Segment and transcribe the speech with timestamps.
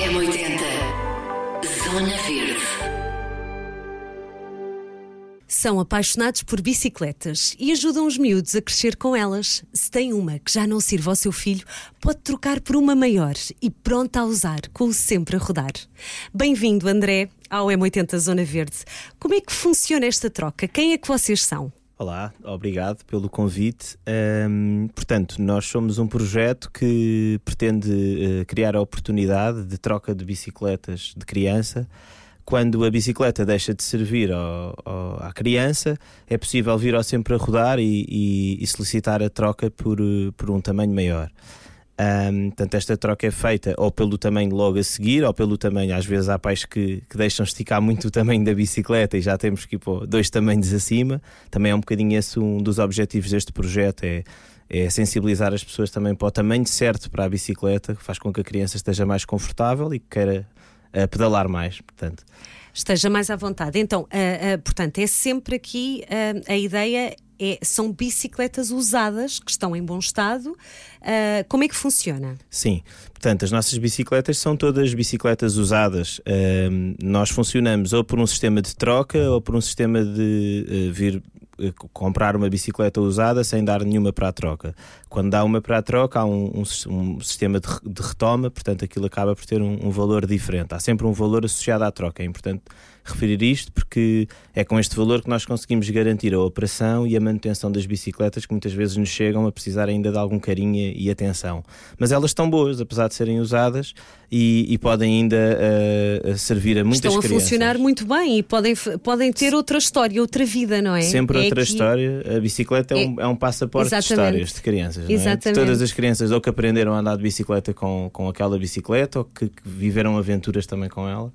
[0.00, 0.60] M80
[1.82, 2.62] Zona Verde
[5.48, 9.64] São apaixonados por bicicletas e ajudam os miúdos a crescer com elas.
[9.72, 11.66] Se tem uma que já não sirva ao seu filho,
[12.00, 15.72] pode trocar por uma maior e pronta a usar, com o sempre a rodar.
[16.32, 18.84] Bem-vindo, André, ao M80 Zona Verde.
[19.18, 20.68] Como é que funciona esta troca?
[20.68, 21.72] Quem é que vocês são?
[22.00, 23.98] Olá, obrigado pelo convite.
[24.48, 30.24] Um, portanto, nós somos um projeto que pretende uh, criar a oportunidade de troca de
[30.24, 31.88] bicicletas de criança.
[32.44, 37.34] Quando a bicicleta deixa de servir ao, ao, à criança, é possível vir ao sempre
[37.34, 39.98] a rodar e, e, e solicitar a troca por,
[40.36, 41.28] por um tamanho maior.
[42.00, 45.96] Um, portanto, esta troca é feita ou pelo tamanho logo a seguir, ou pelo tamanho.
[45.96, 49.36] Às vezes há pais que, que deixam esticar muito o tamanho da bicicleta e já
[49.36, 51.20] temos que ir pôr dois tamanhos acima.
[51.50, 54.22] Também é um bocadinho esse um dos objetivos deste projeto: é,
[54.70, 58.32] é sensibilizar as pessoas também para o tamanho certo para a bicicleta, que faz com
[58.32, 60.46] que a criança esteja mais confortável e que queira
[60.94, 61.80] uh, pedalar mais.
[61.80, 62.24] Portanto.
[62.72, 63.76] Esteja mais à vontade.
[63.76, 66.04] Então, uh, uh, portanto, é sempre aqui
[66.46, 70.50] a ideia é, são bicicletas usadas que estão em bom estado.
[70.50, 72.36] Uh, como é que funciona?
[72.50, 76.18] Sim, portanto, as nossas bicicletas são todas bicicletas usadas.
[76.18, 80.92] Uh, nós funcionamos ou por um sistema de troca ou por um sistema de uh,
[80.92, 81.22] vir
[81.92, 84.74] comprar uma bicicleta usada sem dar nenhuma para a troca.
[85.08, 88.84] Quando dá uma para a troca, há um, um, um sistema de, de, retoma, portanto,
[88.84, 90.74] aquilo acaba por ter um, um, valor diferente.
[90.74, 92.22] Há sempre um valor associado à troca.
[92.22, 92.62] É importante
[93.12, 97.20] referir isto porque é com este valor que nós conseguimos garantir a operação e a
[97.20, 101.10] manutenção das bicicletas que muitas vezes nos chegam a precisar ainda de algum carinho e
[101.10, 101.64] atenção.
[101.98, 103.94] Mas elas estão boas, apesar de serem usadas
[104.30, 107.24] e, e podem ainda uh, servir a muitas crianças.
[107.24, 111.02] Estão a funcionar muito bem e podem, podem ter outra história, outra vida, não é?
[111.02, 111.70] Sempre é outra aqui...
[111.70, 112.22] história.
[112.36, 114.06] A bicicleta é, um, é um passaporte Exatamente.
[114.06, 115.08] de histórias de crianças.
[115.08, 115.12] É?
[115.12, 115.58] Exatamente.
[115.58, 119.24] Todas as crianças ou que aprenderam a andar de bicicleta com, com aquela bicicleta ou
[119.24, 121.32] que, que viveram aventuras também com ela.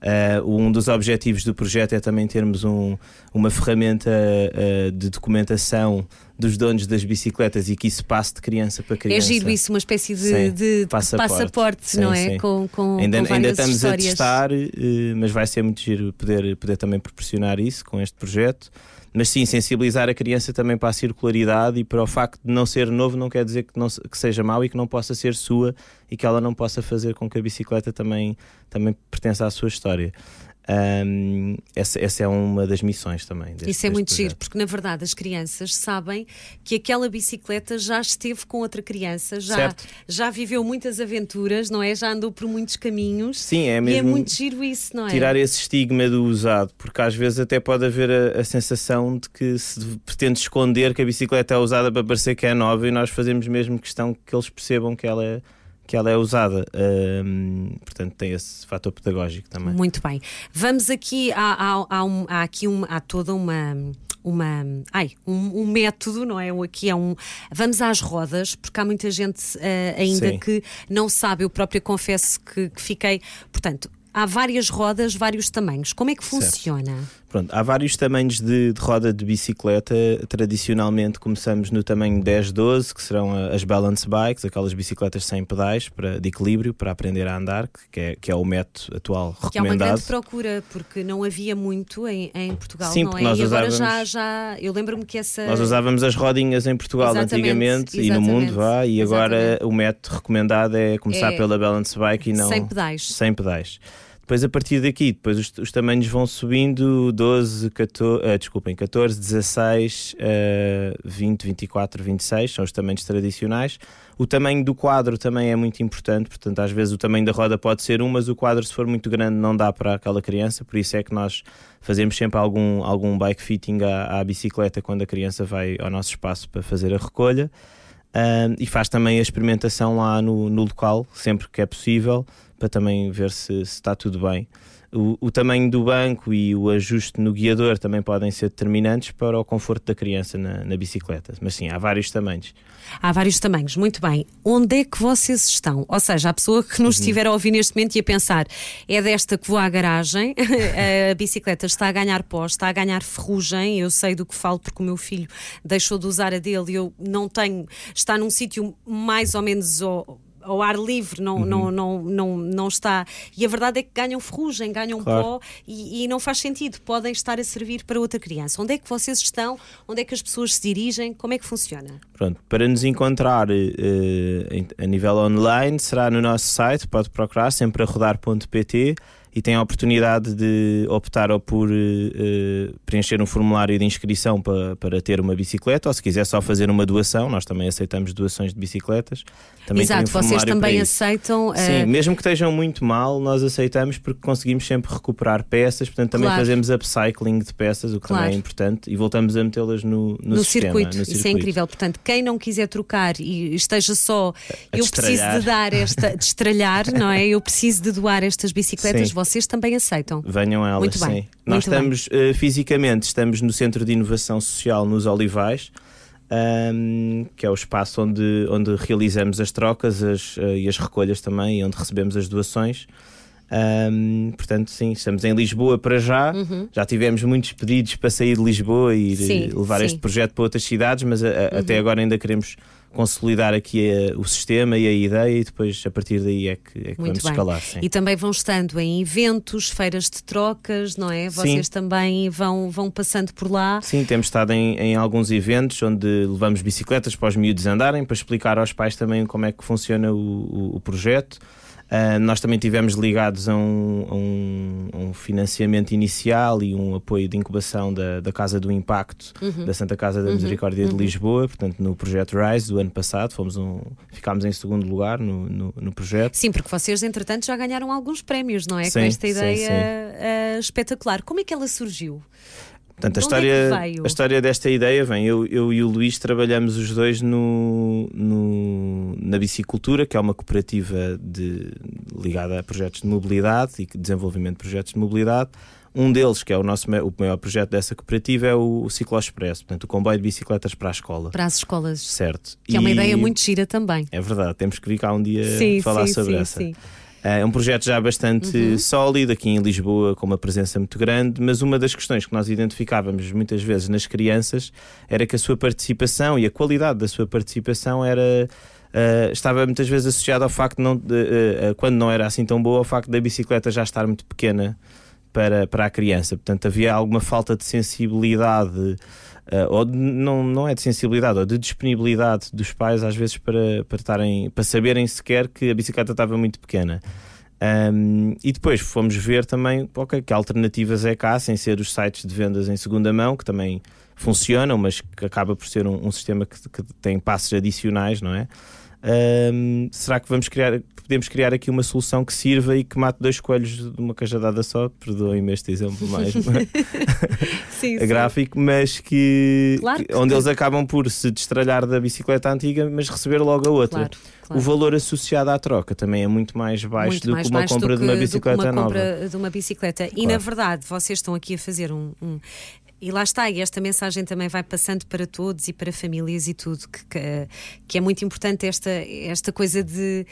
[0.00, 2.96] Uh, um dos objetivos do projeto é também termos um,
[3.34, 6.06] uma ferramenta uh, de documentação
[6.38, 9.18] dos donos das bicicletas e que isso passe de criança para criança.
[9.18, 12.38] É giro isso, uma espécie de, sim, de passaporte, passaporte sim, não é?
[12.38, 14.06] Com, com, ainda, com ainda estamos histórias.
[14.06, 18.16] a testar, uh, mas vai ser muito giro poder, poder também proporcionar isso com este
[18.16, 18.70] projeto
[19.12, 22.66] mas sim, sensibilizar a criança também para a circularidade e para o facto de não
[22.66, 25.34] ser novo não quer dizer que, não, que seja mau e que não possa ser
[25.34, 25.74] sua
[26.10, 28.36] e que ela não possa fazer com que a bicicleta também,
[28.68, 30.12] também pertença à sua história.
[30.70, 33.54] Um, essa, essa, é uma das missões também.
[33.54, 34.22] Deste, Isso é muito projeto.
[34.22, 36.26] giro, porque na verdade as crianças sabem
[36.62, 39.74] que aquela bicicleta já esteve com outra criança, já,
[40.06, 41.94] já viveu muitas aventuras, não é?
[41.94, 43.40] Já andou por muitos caminhos.
[43.40, 43.96] Sim, é mesmo.
[43.96, 45.10] E é muito giro isso, não é?
[45.10, 49.30] Tirar esse estigma do usado, porque às vezes até pode haver a, a sensação de
[49.30, 52.90] que se pretende esconder que a bicicleta é usada para parecer que é nova e
[52.90, 55.40] nós fazemos mesmo questão que eles percebam que ela é
[55.88, 56.66] que ela é usada.
[57.24, 59.72] Um, portanto, tem esse fator pedagógico também.
[59.74, 60.20] Muito bem.
[60.52, 63.74] Vamos aqui, há, há, há, um, há aqui um, há toda uma
[64.22, 64.62] uma
[64.92, 66.50] ai, um, um, método, não é?
[66.50, 67.14] Aqui é um.
[67.50, 69.60] Vamos às rodas, porque há muita gente uh,
[69.96, 70.38] ainda Sim.
[70.38, 71.44] que não sabe.
[71.44, 73.22] Eu própria confesso que, que, fiquei.
[73.50, 75.94] Portanto, há várias rodas, vários tamanhos.
[75.94, 76.94] Como é que funciona?
[76.96, 77.17] Certo.
[77.28, 79.94] Pronto, há vários tamanhos de, de, roda de bicicleta.
[80.28, 86.18] Tradicionalmente começamos no tamanho 10-12, que serão as balance bikes, aquelas bicicletas sem pedais para,
[86.18, 89.52] de equilíbrio para aprender a andar, que é, que é o método atual recomendado.
[89.52, 93.22] Que é uma grande procura, porque não havia muito em, em Portugal, Sim, não é?
[93.22, 95.46] Nós e agora usávamos, já, já eu lembro-me que essa.
[95.46, 99.64] Nós usávamos as rodinhas em Portugal antigamente e no mundo, vá, e agora exatamente.
[99.64, 102.48] o método recomendado é começar é, pela balance bike e não.
[102.48, 103.06] Sem pedais.
[103.06, 103.78] Sem pedais.
[104.28, 109.18] Depois, a partir daqui, depois os, os tamanhos vão subindo 12, 14, uh, desculpem, 14,
[109.18, 113.78] 16, uh, 20, 24, 26, são os tamanhos tradicionais.
[114.18, 117.56] O tamanho do quadro também é muito importante, portanto, às vezes o tamanho da roda
[117.56, 120.62] pode ser um, mas o quadro, se for muito grande, não dá para aquela criança,
[120.62, 121.42] por isso é que nós
[121.80, 126.10] fazemos sempre algum, algum bike fitting à, à bicicleta quando a criança vai ao nosso
[126.10, 127.50] espaço para fazer a recolha.
[128.08, 132.26] Uh, e faz também a experimentação lá no, no local, sempre que é possível
[132.58, 134.48] para também ver se, se está tudo bem.
[134.90, 139.38] O, o, tamanho do banco e o ajuste no guiador também podem ser determinantes para
[139.38, 141.34] o conforto da criança na, na, bicicleta.
[141.42, 142.54] Mas sim, há vários tamanhos.
[143.02, 144.24] Há vários tamanhos, muito bem.
[144.42, 145.84] Onde é que vocês estão?
[145.86, 147.00] Ou seja, a pessoa que nos uhum.
[147.00, 148.46] estiver a ouvir neste momento e a pensar
[148.88, 150.34] é desta que vou à garagem,
[151.10, 153.78] a bicicleta está a ganhar pó, está a ganhar ferrugem.
[153.78, 155.28] Eu sei do que falo porque o meu filho
[155.62, 157.66] deixou de usar a dele e eu não tenho.
[157.94, 159.82] Está num sítio mais ou menos
[160.42, 161.44] ao ar livre, não, uhum.
[161.44, 163.06] não, não, não, não está.
[163.36, 165.22] E a verdade é que ganham ferrugem, ganham claro.
[165.22, 166.80] pó e, e, não faz sentido.
[166.80, 168.60] Podem estar a servir para outra criança.
[168.60, 169.58] Onde é que vocês estão?
[169.86, 171.12] Onde é que as pessoas se dirigem?
[171.12, 172.00] Como é que funciona?
[172.12, 173.54] Pronto, para nos encontrar uh,
[174.78, 178.96] a nível online, será no nosso site, pode procurar sempre a rodar.pt
[179.38, 181.72] e tem a oportunidade de optar ou por uh,
[182.84, 186.68] preencher um formulário de inscrição para, para ter uma bicicleta, ou se quiser só fazer
[186.68, 189.22] uma doação, nós também aceitamos doações de bicicletas.
[189.64, 191.50] Também Exato, um vocês também aceitam.
[191.50, 191.56] Uh...
[191.56, 196.26] Sim, mesmo que estejam muito mal, nós aceitamos porque conseguimos sempre recuperar peças, portanto também
[196.26, 196.40] claro.
[196.40, 198.24] fazemos upcycling de peças, o que claro.
[198.24, 200.98] também é importante, e voltamos a metê-las no, no, no, sistema, circuito.
[200.98, 201.12] no circuito.
[201.12, 201.66] Isso é incrível.
[201.66, 204.32] Portanto, quem não quiser trocar e esteja só,
[204.72, 207.24] a eu preciso de dar esta, de estralhar, não é?
[207.24, 209.14] Eu preciso de doar estas bicicletas, Sim.
[209.28, 210.22] Vocês também aceitam.
[210.26, 211.22] Venham elas, Muito bem.
[211.22, 211.28] sim.
[211.46, 215.70] Nós estamos uh, fisicamente, estamos no Centro de Inovação Social nos Olivais.
[216.30, 221.22] Um, que é o espaço onde, onde realizamos as trocas as, uh, e as recolhas
[221.22, 222.86] também, e onde recebemos as doações.
[223.50, 226.32] Um, portanto, sim, estamos em Lisboa para já.
[226.32, 226.68] Uhum.
[226.70, 229.86] Já tivemos muitos pedidos para sair de Lisboa e sim, levar sim.
[229.86, 231.58] este projeto para outras cidades, mas a, a, uhum.
[231.60, 232.56] até agora ainda queremos
[232.92, 236.78] consolidar aqui a, o sistema e a ideia e depois a partir daí é que,
[236.78, 237.30] é que vamos bem.
[237.30, 237.60] escalar.
[237.60, 237.80] Sim.
[237.82, 241.28] E também vão estando em eventos, feiras de trocas, não é?
[241.28, 241.72] Vocês sim.
[241.72, 243.80] também vão, vão passando por lá.
[243.82, 248.14] Sim, temos estado em, em alguns eventos onde levamos bicicletas para os miúdos andarem, para
[248.14, 251.38] explicar aos pais também como é que funciona o, o, o projeto.
[251.90, 257.26] Uh, nós também tivemos ligados a um, a, um, um, financiamento inicial e um apoio
[257.26, 259.64] de incubação da, da Casa do Impacto uhum.
[259.64, 260.34] da Santa Casa da uhum.
[260.34, 260.90] Misericórdia uhum.
[260.90, 263.32] de Lisboa, portanto, no projeto RISE do ano passado.
[263.32, 263.80] Fomos um,
[264.12, 266.34] ficámos em segundo lugar no, no, no, projeto.
[266.34, 268.84] Sim, porque vocês, entretanto, já ganharam alguns prémios, não é?
[268.84, 270.56] Sim, Com esta ideia sim, sim.
[270.56, 271.22] Uh, espetacular.
[271.22, 272.22] Como é que ela surgiu?
[272.98, 273.72] Portanto, a história, é
[274.02, 275.24] a história desta ideia vem.
[275.24, 280.34] Eu, eu e o Luís trabalhamos os dois no, no, na Bicicultura, que é uma
[280.34, 281.70] cooperativa de,
[282.20, 285.50] ligada a projetos de mobilidade e desenvolvimento de projetos de mobilidade.
[285.94, 289.18] Um deles, que é o nosso o maior projeto dessa cooperativa, é o, o Ciclo
[289.18, 291.30] Expresso, portanto, o comboio de bicicletas para a escola.
[291.30, 292.00] Para as escolas.
[292.00, 292.58] Certo.
[292.64, 292.76] Que e...
[292.76, 294.06] é uma ideia muito gira também.
[294.10, 296.58] É verdade, temos que vir cá um dia sim, falar sim, sobre sim, essa.
[296.58, 296.74] Sim.
[297.22, 298.78] É um projeto já bastante uhum.
[298.78, 302.48] sólido aqui em Lisboa, com uma presença muito grande, mas uma das questões que nós
[302.48, 304.72] identificávamos muitas vezes nas crianças
[305.08, 308.48] era que a sua participação e a qualidade da sua participação era.
[308.88, 312.46] Uh, estava muitas vezes associada ao facto de, não, de, uh, quando não era assim
[312.46, 314.78] tão boa, ao facto da bicicleta já estar muito pequena
[315.30, 316.36] para, para a criança.
[316.36, 318.96] Portanto, havia alguma falta de sensibilidade
[319.52, 323.36] uh, ou de, não, não é de sensibilidade, ou de disponibilidade dos pais às vezes
[323.38, 327.00] para, para, estarem, para saberem sequer que a bicicleta estava muito pequena.
[327.60, 332.24] Um, e depois fomos ver também okay, que alternativas é cá, sem ser os sites
[332.24, 333.82] de vendas em segunda mão, que também
[334.14, 338.34] funcionam, mas que acaba por ser um, um sistema que, que, tem passos adicionais, não
[338.34, 338.46] é?
[339.92, 343.40] Será que vamos criar, podemos criar aqui uma solução que sirva e que mate dois
[343.40, 344.90] coelhos de uma cajadada só?
[344.90, 346.34] Perdoem-me este exemplo mais
[347.80, 352.90] sim, gráfico, mas que, claro que onde eles acabam por se destralhar da bicicleta antiga,
[352.90, 354.00] mas receber logo a outra.
[354.00, 354.60] Claro, claro.
[354.60, 357.66] O valor associado à troca também é muito mais baixo muito do mais que uma
[357.66, 358.88] compra que, de uma bicicleta uma nova.
[358.88, 360.08] Compra de uma bicicleta.
[360.14, 362.38] E na verdade, vocês estão aqui a fazer um, um
[363.00, 366.54] e lá está, e esta mensagem também vai passando para todos e para famílias e
[366.54, 367.48] tudo, que, que,
[367.86, 370.26] que é muito importante esta, esta coisa de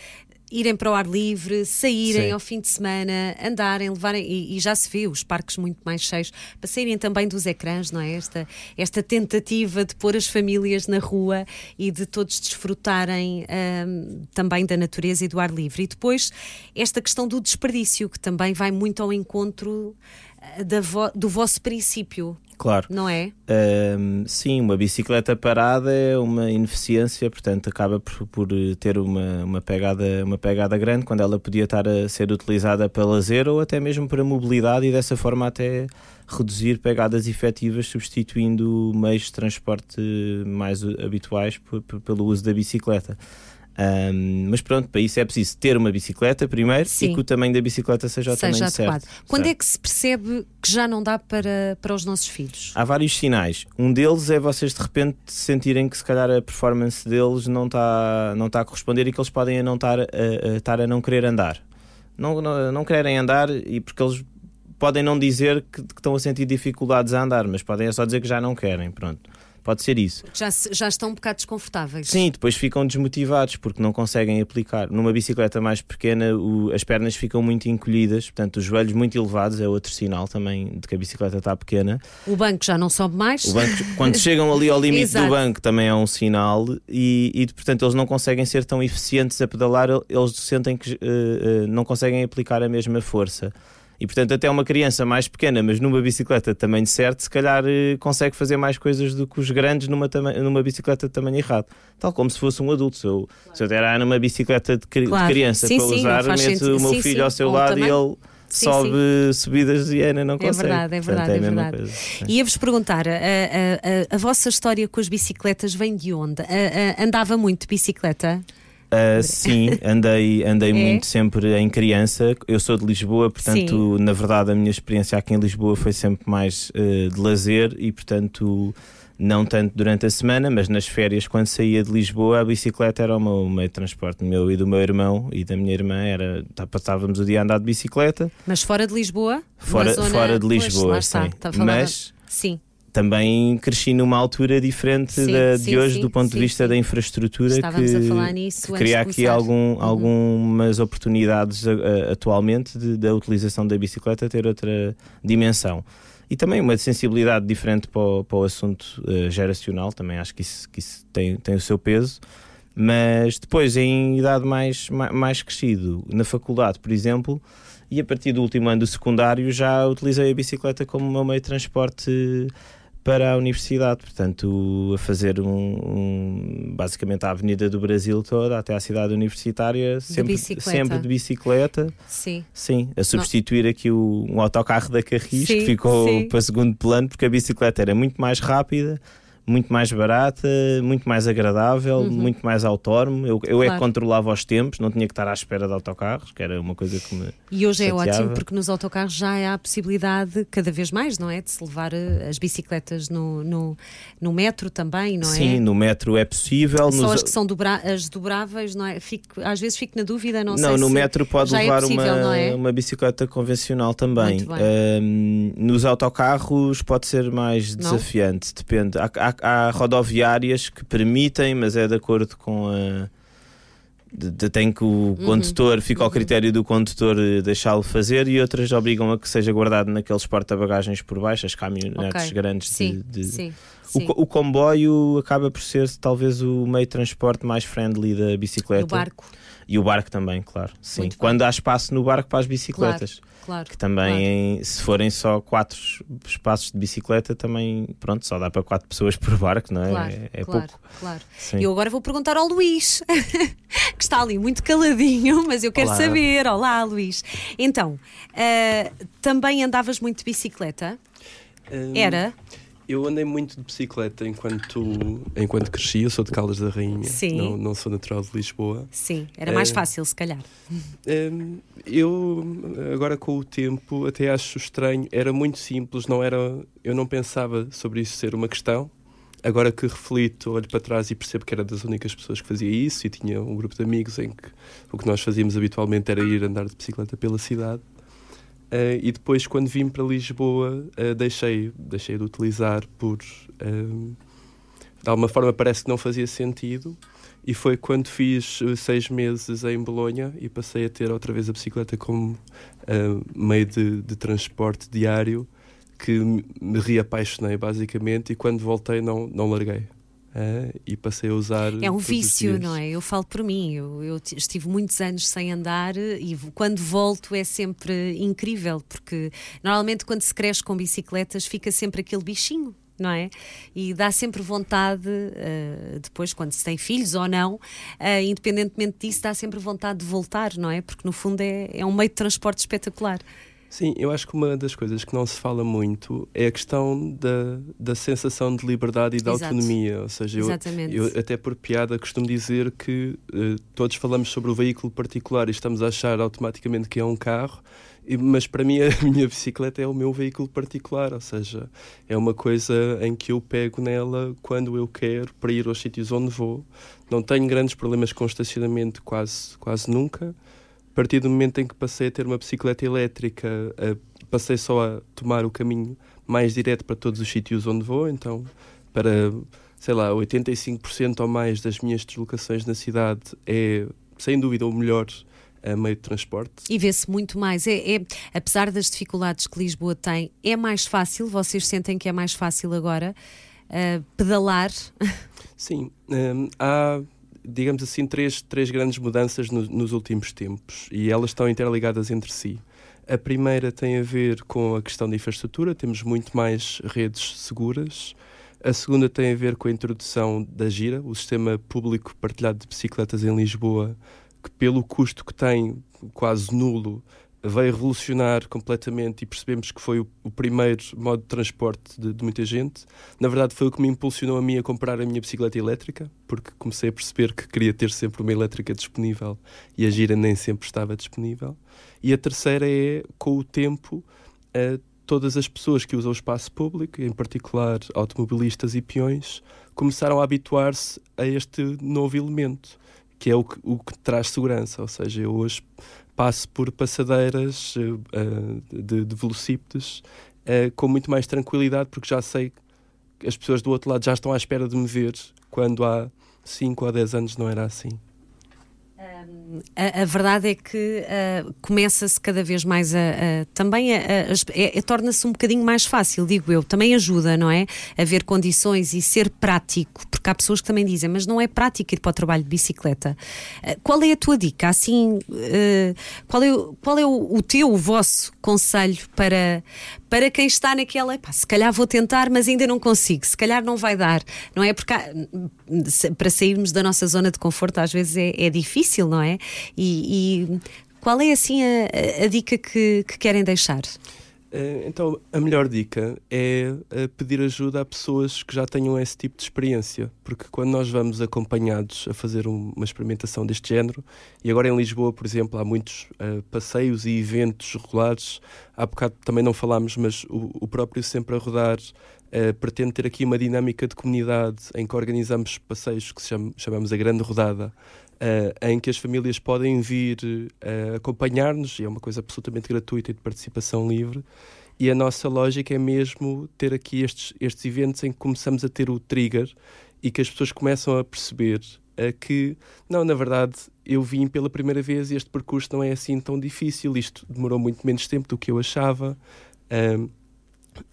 [0.51, 2.31] irem para o ar livre, saírem Sim.
[2.31, 6.03] ao fim de semana, andarem, levarem, e, e, já se vê os parques muito mais
[6.03, 8.13] cheios, para saírem também dos ecrãs, não é?
[8.13, 8.47] Esta,
[8.77, 11.45] esta tentativa de pôr as famílias na rua
[11.79, 13.45] e de todos desfrutarem
[13.87, 15.83] um, também da natureza e do ar livre.
[15.83, 16.33] E depois
[16.75, 19.97] esta questão do desperdício, que também vai muito ao encontro
[20.83, 22.87] vo do vosso princípio, Claro.
[22.91, 23.33] Não é?
[23.99, 28.49] Um, sim, uma bicicleta parada é uma ineficiência, portanto acaba por, por,
[28.81, 33.05] ter uma, uma, pegada, uma pegada grande quando ela podia estar a ser utilizada para
[33.05, 35.87] lazer ou até mesmo para mobilidade e dessa forma até
[36.27, 40.01] reduzir pegadas efetivas, substituindo meios de transporte
[40.47, 41.61] mais habituais
[42.05, 43.19] pelo uso da bicicleta.
[43.79, 47.11] Um, mas pronto, para isso é preciso ter uma bicicleta primeiro Sim.
[47.11, 49.03] e que o tamanho da bicicleta seja, seja o tamanho adequado.
[49.03, 49.25] certo.
[49.29, 49.55] Quando certo.
[49.55, 52.73] é que se percebe que já não dá para, para os nossos filhos?
[52.75, 53.67] Há vários sinais.
[53.79, 58.35] Um deles é vocês de repente sentirem que se calhar a performance deles não está
[58.37, 61.03] não tá a corresponder e que eles podem não estar a, a, estar a não
[61.03, 61.63] querer andar.
[62.17, 64.25] Não, não, não querem andar e porque eles
[64.79, 68.23] podem não dizer que, que estão a sentir dificuldades a andar, mas podem só dizer
[68.23, 68.91] que já não querem.
[68.91, 69.36] Pronto
[69.67, 70.23] Pode ser isso.
[70.33, 72.07] Já, já estão um bocado desconfortáveis.
[72.09, 74.89] Sim, depois ficam desmotivados porque não conseguem aplicar.
[74.89, 79.61] Numa bicicleta mais pequena, o- as pernas ficam muito encolhidas, portanto, os joelhos muito elevados
[79.61, 82.01] é outro sinal também de que a bicicleta está pequena.
[82.29, 83.45] O banco já não sobe mais.
[83.45, 87.85] Banco, quando chegam ali ao limite do banco, também é um sinal, e, e, portanto
[87.85, 92.23] eles não conseguem ser tão eficientes a pedalar, eles sentem que eh, eh, não conseguem
[92.23, 93.53] aplicar a mesma força.
[93.99, 97.65] E portanto, até uma criança mais pequena, mas numa bicicleta de tamanho certo, se calhar
[97.67, 100.09] eh, consegue fazer mais coisas do que os grandes numa,
[100.43, 101.67] numa bicicleta de tamanho errado.
[101.99, 102.97] Tal como se fosse um adulto.
[102.97, 105.29] Se eu, se eu der a Ana uma bicicleta de, cri- de Claro.
[105.33, 107.21] criança Sim, para sim, usar, meto o meu Sim, filho sim.
[107.23, 108.17] ao seu lado também- e ele
[108.49, 108.91] Sim, sobe
[109.35, 110.69] subidas e Ana não É consegue.
[110.69, 111.77] verdade, é Portanto, verdade, a é mesma verdade.
[111.93, 112.33] coisa.
[112.33, 113.15] Ia-vos perguntar, a, a-
[114.13, 116.43] a- a vossa história com as bicicletas vem de onde?
[116.99, 118.41] Andava muito de bicicleta?
[118.97, 120.73] Uh, sim, andei, andei É?
[120.73, 122.35] muito sempre em criança.
[122.49, 126.29] Eu sou de Lisboa, portanto, na verdade, a minha experiência aqui em Lisboa foi sempre
[126.29, 128.75] mais uh, de lazer e, portanto,
[129.19, 133.17] não tanto durante a semana, mas nas férias, quando saía de Lisboa, a bicicleta era
[133.17, 136.03] o meu meio de transporte meu e do meu irmão e da minha irmã.
[136.05, 139.43] Era, tá, passávamos o dia a andar de bicicleta, Mas fora de Lisboa?
[139.59, 141.31] fora, zona- fora de Pois, Lisboa, está, sim.
[141.41, 142.59] tá a falar- Mas Sim,
[142.97, 146.67] também cresci numa altura diferente Sim, da, sim, de hoje sim, do ponto de vista
[146.67, 149.35] da infraestrutura Estávamos que, a falar nisso que cria aqui começar.
[149.35, 149.83] algum, Uhum.
[149.83, 155.85] algumas oportunidades a- a- atualmente de- da utilização da bicicleta ter outra dimensão.
[156.31, 160.41] E também uma sensibilidade diferente para o, para o assunto eh, geracional, também acho que
[160.43, 162.19] isso, que isso tem, tem o seu peso.
[162.75, 167.41] Mas depois, em idade mais, ma- mais crescido, na faculdade, por exemplo,
[167.91, 171.41] e a partir do último ano do secundário já utilizei a bicicleta como meu meio
[171.41, 172.49] de transporte
[173.07, 178.75] para a universidade, portanto, a fazer um, um- basicamente a Avenida do Brasil toda até
[178.75, 180.71] à cidade universitária, sempre bicicleta.
[180.73, 181.87] sempre de bicicleta.
[182.09, 182.45] sim.
[182.53, 186.27] Sim, a substituir aqui o, um autocarro da Carris Sim, que ficou sim.
[186.29, 189.01] para segundo plano porque a bicicleta era muito mais rápida,
[189.47, 190.49] muito mais barata,
[190.83, 193.27] muito mais agradável, muito mais autónomo.
[193.27, 193.79] Eu, eu é que Uhum.
[193.79, 193.81] Claro.
[193.81, 196.99] controlava os tempos, não tinha que estar à espera de autocarros, que era uma coisa
[196.99, 197.29] que me.
[197.51, 198.11] E hoje é Chateava.
[198.19, 201.41] ótimo porque nos autocarros já há a possibilidade, cada vez mais, não é?
[201.41, 203.77] De se levar eh, as bicicletas no, no,
[204.21, 205.33] no metro também, não é?
[205.33, 206.91] Sim, no metro é possível.
[206.91, 208.99] Só nos- as que são dobra- as dobráveis, não é?
[208.99, 211.83] Fico, às vezes fico na dúvida, não, Não, sei no se metro pode é levar
[211.83, 212.55] possível, uma, não é?
[212.55, 214.37] uma bicicleta convencional também.
[214.37, 214.57] Muito bem.
[214.61, 217.83] Ahm, nos autocarros pode ser mais Não?
[217.93, 218.99] desafiante, depende.
[218.99, 223.09] Há, há- há rodoviárias que permitem, mas é de acordo com a.
[224.13, 225.27] de- de- tem que o Uhum.
[225.27, 229.53] condutor, fica ao critério do condutor eh, deixá-lo fazer e outras obrigam a que seja
[229.53, 232.31] guardado naqueles porta-bagagens por baixo, as caminhonetes Ok.
[232.33, 233.53] grandes Sim, de, de- sim,
[233.95, 234.07] O, sim.
[234.07, 238.83] co- o comboio acaba por ser talvez o meio de transporte mais friendly da bicicleta.
[238.83, 239.25] No barco,
[239.69, 240.73] E o barco também, claro.
[240.81, 241.03] Sim.
[241.03, 241.19] Muito bem.
[241.19, 243.21] Quando há espaço no barco para as bicicletas.
[243.45, 243.69] claro.
[243.69, 245.79] Que também, se forem só quatro
[246.25, 249.91] espaços de bicicleta, também, pronto, só dá para quatro pessoas por barco, não é?
[249.91, 250.81] Claro, é é claro, pouco.
[251.01, 251.21] claro.
[251.37, 251.59] Sim.
[251.59, 253.03] E eu agora vou perguntar ao Luís,
[253.99, 255.97] que está ali muito caladinho, mas eu quero Olá.
[255.97, 256.47] saber.
[256.47, 257.25] Olá, Luís.
[257.59, 257.99] Então,
[258.35, 260.97] ah, também andavas muito de bicicleta?
[261.73, 262.33] Hum, Era?
[262.89, 266.03] Eu andei muito de bicicleta enquanto, enquanto cresci.
[266.03, 267.37] Eu sou de Caldas da Rainha, Sim.
[267.37, 268.87] Não, não sou natural de Lisboa.
[268.93, 270.39] Sim, era mais Eh, fácil, se calhar.
[270.71, 272.45] Hum, eu,
[272.95, 275.09] agora com o tempo, até acho estranho.
[275.11, 276.37] Era muito simples, não era,
[276.85, 278.89] eu não pensava sobre isso ser uma questão.
[279.43, 282.69] Agora que reflito, olho para trás e percebo que era das únicas pessoas que fazia
[282.71, 284.49] isso e tinha um grupo de amigos em que
[284.91, 287.81] o que nós fazíamos habitualmente era ir andar de bicicleta pela cidade.
[288.71, 293.19] Eh, e depois, quando vim para Lisboa, eh, deixei, deixei de utilizar por.
[293.61, 294.15] ehm,
[295.03, 296.97] de alguma forma, parece que não fazia sentido.
[297.47, 301.49] E foi quando fiz eh, seis meses em Bolonha e passei a ter outra vez
[301.49, 302.37] a bicicleta como
[303.35, 305.47] meio de, de transporte diário
[305.99, 306.21] que
[306.61, 309.89] me reapaixonei basicamente e quando voltei não, não larguei.
[310.39, 311.73] Eh, e passei a usar.
[311.83, 312.87] É um vício, não é?
[312.91, 313.75] Eu falo por mim.
[313.75, 319.33] Eu, eu estive muitos anos sem andar e quando volto é sempre incrível, porque
[319.65, 322.75] normalmente quando se cresce com bicicletas fica sempre aquele bichinho.
[322.99, 323.29] Não é?
[323.75, 327.61] E dá sempre vontade, eh, depois, quando se tem filhos ou não,
[328.01, 330.81] eh, independentemente disso, dá sempre vontade de voltar, não é?
[330.81, 333.19] Porque no fundo é, é um meio de transporte espetacular.
[333.69, 337.11] Sim, eu acho que uma das coisas que não se fala muito é a questão
[337.13, 339.45] da, da sensação de liberdade e de Exato.
[339.45, 340.03] autonomia.
[340.03, 340.49] Ou seja, eu,
[340.91, 345.51] eu até por piada costumo dizer que eh, todos falamos sobre o veículo particular e
[345.51, 347.61] estamos a achar automaticamente que é um carro,
[348.21, 351.69] mas para mim a minha bicicleta é o meu veículo particular, ou seja,
[352.09, 356.13] é uma coisa em que eu pego nela quando eu quero para ir aos sítios
[356.13, 356.65] onde vou.
[357.11, 360.35] Não tenho grandes problemas com estacionamento quase, quase nunca.
[360.97, 363.99] A partir do momento em que passei a ter uma bicicleta elétrica, eh,
[364.31, 365.95] passei só a tomar o caminho
[366.27, 368.43] mais direto para todos os sítios onde vou, então
[368.95, 369.31] para,
[369.79, 373.87] sei lá, 85% ou mais das minhas deslocações na cidade é,
[374.17, 375.05] sem dúvida, o melhor
[375.67, 376.65] uh, meio de transporte.
[376.71, 377.67] E vê-se muito mais.
[377.67, 381.29] É, é, apesar das dificuldades que Lisboa tem, é mais fácil?
[381.29, 383.15] Vocês sentem que é mais fácil agora
[383.69, 384.71] uh, pedalar?
[385.59, 385.91] Sim.
[386.09, 387.03] Um, há
[387.47, 392.33] digamos assim, três, três grandes mudanças no, nos últimos tempos e elas estão interligadas entre
[392.33, 392.59] si.
[393.09, 398.17] A primeira tem a ver com a questão da infraestrutura, temos muito mais redes seguras.
[398.63, 402.67] A segunda tem a ver com a introdução da Gira, o sistema público partilhado de
[402.67, 403.97] bicicletas em Lisboa,
[404.43, 405.81] que pelo custo que tem,
[406.13, 407.03] quase nulo,
[407.49, 412.23] veio revolucionar completamente e percebemos que foi o, o primeiro modo de transporte de, de,
[412.23, 412.85] muita gente.
[413.21, 416.11] Na verdade, foi o que me impulsionou a mim a comprar a minha bicicleta elétrica,
[416.27, 419.39] porque comecei a perceber que queria ter sempre uma elétrica disponível
[419.77, 421.57] e a gira nem sempre estava disponível.
[422.03, 424.05] E a terceira é, com o tempo,
[425.07, 429.43] todas as pessoas que usam o espaço público, em particular automobilistas e peões,
[429.75, 432.79] começaram a habituar-se a este novo elemento,
[433.19, 434.83] que é o que, o que traz segurança.
[434.83, 435.63] Ou seja, eu hoje
[436.17, 438.03] passo por passadeiras uh,
[438.73, 440.03] de, de velocípedes
[440.47, 442.53] uh, com muito mais tranquilidade, porque já sei
[443.19, 445.15] que as pessoas do outro lado já estão à espera de me ver,
[445.51, 446.11] quando há
[446.43, 447.91] 5 ou 10 anos não era assim.
[449.77, 454.83] A, a, verdade é que uh, começa-se cada vez mais a, a também a, a
[454.83, 457.67] torna-se um bocadinho mais fácil, digo eu, também ajuda, não é?
[457.97, 461.47] A ver condições e ser prático, porque há pessoas que também dizem, mas não é
[461.47, 463.17] prático ir para o trabalho de bicicleta.
[463.63, 464.69] Uh, qual é a tua dica?
[464.69, 465.95] Assim, uh,
[466.27, 466.49] qual é,
[466.83, 469.63] qual é o, o teu, o vosso conselho para,
[470.11, 473.65] para quem está naquela, pá, se calhar vou tentar, mas ainda não consigo, se calhar
[473.65, 474.23] não vai dar,
[474.55, 474.73] não é?
[474.73, 475.09] Porque há,
[476.17, 479.36] para sairmos da nossa zona de conforto às vezes é, é difícil, não é?
[479.77, 480.61] E, e,
[481.01, 483.83] qual é assim a, a dica que, que querem deixar?
[484.57, 489.17] Eh, então, a melhor dica é eh, pedir ajuda a pessoas que já tenham esse
[489.17, 494.05] tipo de experiência, porque quando nós vamos acompanhados a fazer uma experimentação deste género,
[494.43, 498.41] e agora em Lisboa, por exemplo, há muitos uh, passeios e eventos regulares,
[498.75, 503.07] há bocado também não falámos, mas o, o próprio Sempre a Rodar uh, pretende ter
[503.07, 507.73] aqui uma dinâmica de comunidade em que organizamos passeios que cham chamamos a Grande Rodada,
[508.17, 513.15] uh, em que as famílias podem vir uh, acompanhar-nos, é uma coisa absolutamente gratuita e
[513.15, 514.25] de participação livre.
[514.79, 518.69] E a nossa lógica é mesmo ter aqui estes, estes eventos em que começamos a
[518.69, 519.51] ter o trigger
[520.03, 521.61] e que as pessoas começam a perceber
[521.99, 522.57] uh, que,
[522.89, 523.55] não, na verdade,
[523.85, 527.59] eu vim pela primeira vez e este percurso não é assim tão difícil, isto demorou
[527.59, 529.17] muito menos tempo do que eu achava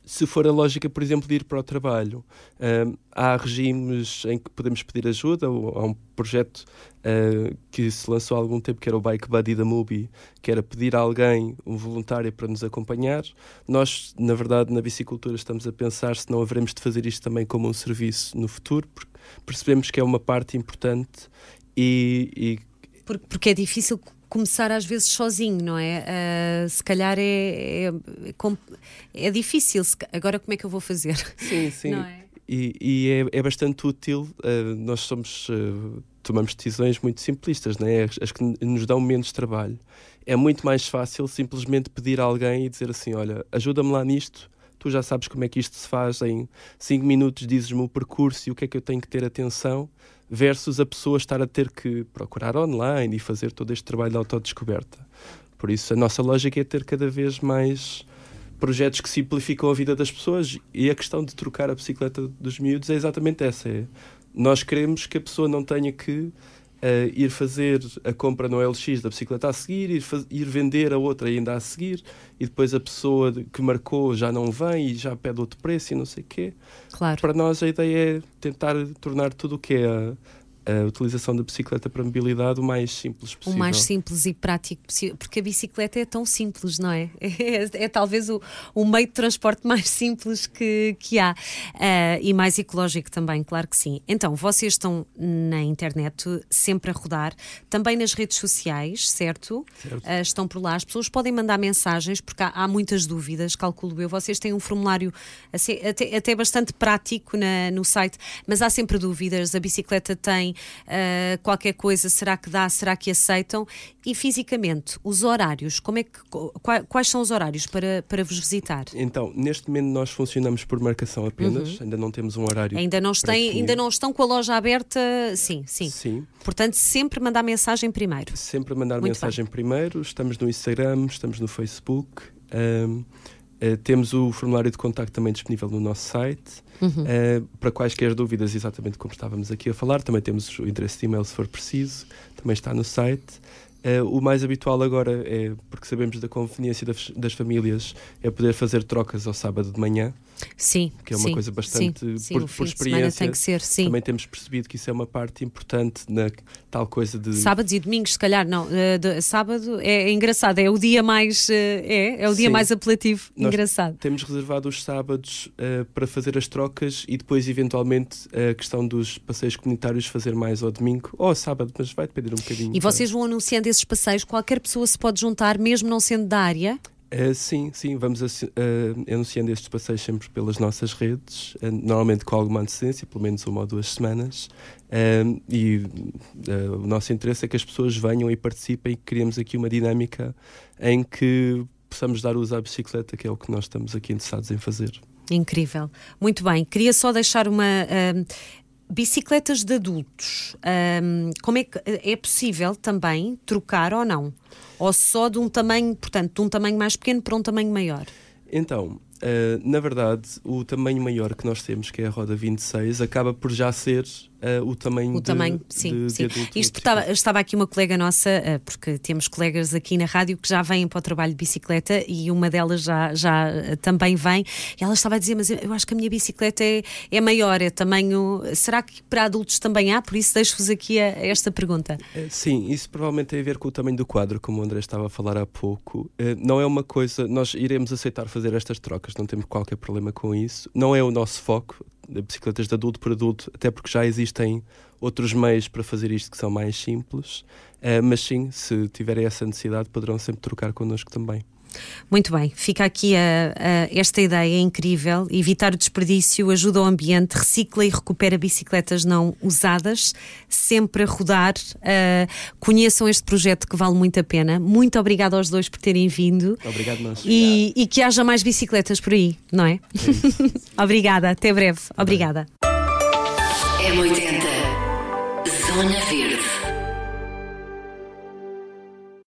[0.06, 2.24] se for a lógica, por exemplo, de ir para o trabalho,
[2.60, 5.50] uh, há regimes em que podemos pedir ajuda.
[5.50, 6.66] Ou, há um projeto
[7.00, 10.10] uh, que se lançou há algum tempo, que era o Bike Buddy da Mubi,
[10.42, 13.24] que era pedir a alguém, um voluntário, para nos acompanhar.
[13.68, 17.46] Nós, na verdade, na bicicultura, estamos a pensar se não haveremos de fazer isto também
[17.46, 19.12] como um serviço no futuro, porque
[19.46, 21.30] percebemos que é uma parte importante
[21.76, 22.74] e, e
[23.28, 24.00] porque é difícil
[24.34, 26.04] começar às vezes sozinho, não é?
[26.66, 27.94] Uh, se calhar é, é,
[29.14, 29.84] é difícil.
[30.12, 31.16] Agora como é que eu vou fazer?
[31.38, 31.94] Sim, sim.
[31.94, 32.24] É?
[32.50, 34.28] E, e é, é, bastante útil.
[34.44, 35.48] Uh, nós somos.
[35.50, 38.06] Uh, tomamos decisões muito simplistas, não é?
[38.06, 39.78] As, as, que nos dão menos trabalho.
[40.26, 44.50] É muito mais fácil simplesmente pedir a alguém e dizer assim: olha, ajuda-me lá nisto.
[44.80, 46.24] Tu já sabes como é que isto se faz.
[46.24, 49.24] Em 5 minutos dizes-me o percurso e o que é que eu tenho que ter
[49.24, 49.88] atenção
[50.36, 54.18] versus a pessoa estar a ter que procurar online e fazer todo este trabalho de
[54.18, 54.98] autodescoberta.
[55.60, 58.04] Por isso, a nossa lógica é ter cada vez mais
[58.60, 62.58] projetos que simplificam a vida das pessoas e a questão de trocar a bicicleta dos
[62.58, 63.70] miúdos é exatamente essa.
[63.70, 63.86] É,
[64.34, 66.32] nós queremos que a pessoa não tenha que
[66.84, 70.98] uh, ir fazer a compra no LX da bicicleta a seguir, ir, ir vender a
[70.98, 72.04] outra ainda a seguir,
[72.38, 75.96] e depois a pessoa que marcou já não vem e já pede outro preço e
[75.96, 76.54] não sei o quê.
[76.92, 77.22] Claro.
[77.22, 80.14] Para nós a ideia é tentar tornar tudo o que é a,
[80.66, 83.56] a utilização da bicicleta para mobilidade o mais simples possível.
[83.56, 87.10] O mais simples e prático possível, porque a bicicleta é tão simples, não é?
[87.44, 88.42] É, é talvez o,
[88.74, 93.68] o, meio de transporte mais simples que, que há uh, e mais ecológico também, claro
[93.68, 94.02] que sim.
[94.08, 97.34] Então, vocês estão na internet sempre a rodar,
[97.70, 99.66] também nas redes sociais, certo?
[99.82, 100.06] certo.
[100.06, 104.02] Uh, estão por lá, as pessoas podem mandar mensagens porque há, há muitas dúvidas, calculo
[104.02, 104.08] eu.
[104.08, 105.12] Vocês têm um formulário
[105.52, 109.54] assim, até, até bastante prático na, no site, mas há sempre dúvidas.
[109.54, 113.66] A bicicleta tem uh, qualquer coisa, será que dá, será que aceitam?
[114.06, 116.20] E fisicamente, os horários, como é que,
[116.90, 118.86] quais são os horários para, para vos visitar?
[118.94, 121.84] Então, neste momento nós funcionamos por marcação apenas, uhum.
[121.84, 122.78] ainda não temos um horário.
[122.78, 125.00] Ainda não, têm, ainda não estão com a loja aberta,
[125.36, 125.90] sim, sim.
[125.90, 126.28] Sim.
[126.44, 128.36] Portanto, sempre mandar mensagem primeiro.
[128.36, 129.52] Sempre mandar Muito mensagem bem.
[129.52, 132.24] primeiro, estamos no Instagram, estamos no Facebook.
[132.54, 133.04] Um,
[133.62, 136.64] Uh, temos o formulário de contacto também disponível no nosso site.
[136.82, 136.90] Uhum.
[136.90, 141.06] Uh, para quaisquer dúvidas, exatamente como estávamos aqui a falar, também temos o endereço de
[141.06, 143.42] e-mail se for preciso, também está no site.
[143.84, 148.54] Uh, o mais habitual agora é, porque sabemos da conveniência das, das, famílias, é poder
[148.54, 150.14] fazer trocas ao sábado de manhã.
[150.56, 150.92] Sim.
[151.06, 152.00] Que é uma sim, coisa bastante.
[152.00, 153.20] Sim, sim, por, por experiência.
[153.20, 153.86] Tem que ser, sim.
[153.86, 156.30] Também temos percebido que isso é uma parte importante na
[156.72, 157.34] tal coisa de.
[157.34, 158.66] Sábados e domingos, se calhar, não.
[158.68, 161.50] Uh, de, sábado é, é, engraçado, é o dia mais.
[161.50, 163.32] Uh, é, é o dia mais apelativo.
[163.36, 163.98] Nós engraçado.
[163.98, 165.50] Temos reservado os sábados
[165.94, 170.72] para fazer as trocas e depois, eventualmente, a questão dos passeios comunitários fazer mais ao
[170.72, 172.76] domingo ou ao sábado, mas vai depender um bocadinho.
[172.76, 176.40] E vocês vão anunciando esses passeios, qualquer pessoa se pode juntar, mesmo não sendo da
[176.40, 176.80] área?
[177.14, 178.28] Uh, sim, sim, vamos uh,
[179.08, 183.62] anunciando estes passeios sempre pelas nossas redes, uh, normalmente com alguma antecedência, pelo menos uma
[183.62, 184.50] ou duas semanas.
[185.48, 185.84] e
[186.48, 190.36] o nosso interesse é que as pessoas venham e participem e criemos aqui uma dinâmica
[190.80, 194.50] em que possamos dar uso à bicicleta, que é o que nós estamos aqui interessados
[194.50, 195.00] em fazer.
[195.32, 195.90] Incrível.
[196.20, 196.66] Muito bem.
[196.66, 197.64] Queria só deixar uma.
[198.94, 200.56] Bicicletas de adultos.
[201.42, 204.34] como é que é possível também trocar ou não?
[204.78, 208.06] Ou só de um tamanho, portanto, de um tamanho mais pequeno para um tamanho maior?
[208.52, 213.00] Então, Uh, na verdade, o tamanho maior que nós temos, que é a roda 26,
[213.00, 214.06] acaba por já ser
[214.62, 216.08] uh, o tamanho O tamanho, de, sim.
[216.08, 216.28] De, sim.
[216.28, 220.38] De Isto estava, estava aqui uma colega nossa, uh, porque temos colegas aqui na rádio
[220.38, 223.48] que já vêm para o trabalho de bicicleta e uma delas já, já
[223.82, 224.44] também vem.
[224.80, 227.62] E ela estava a dizer, mas eu acho que a minha bicicleta é, é maior,
[227.62, 228.42] é tamanho.
[228.54, 230.02] Será que para adultos também há?
[230.02, 231.98] Por isso deixo-vos aqui a, a esta pergunta.
[232.30, 235.08] sim, isso provavelmente tem a ver com o tamanho do quadro, como o André estava
[235.08, 236.10] a falar há pouco.
[236.38, 237.28] não é uma coisa.
[237.28, 240.70] Nós iremos aceitar fazer estas trocas não temos qualquer problema com isso.
[240.74, 244.64] Não é o nosso foco, bicicletas de adulto para adulto, até porque já existem
[245.00, 247.42] outros meios para fazer isto que são mais simples.
[247.82, 251.44] Uh, mas sim, se tiverem essa necessidade, poderão sempre trocar connosco também.
[252.10, 255.28] Muito bem, fica aqui a, a esta ideia incrível.
[255.32, 260.14] Evitar o desperdício ajuda o ambiente, recicla e recupera bicicletas não usadas,
[260.48, 261.54] sempre a rodar.
[261.78, 262.28] Uh,
[262.60, 264.60] conheçam este projeto que vale muito a pena.
[264.60, 266.58] Muito obrigada aos dois por terem vindo.
[266.64, 267.22] Obrigado, nós.
[267.26, 269.74] E, e que haja mais bicicletas por aí, não é?
[269.74, 269.80] é
[270.82, 271.80] obrigada, até breve.
[271.98, 272.46] Obrigada.
[273.84, 274.44] M80
[275.68, 276.33] Zona Verde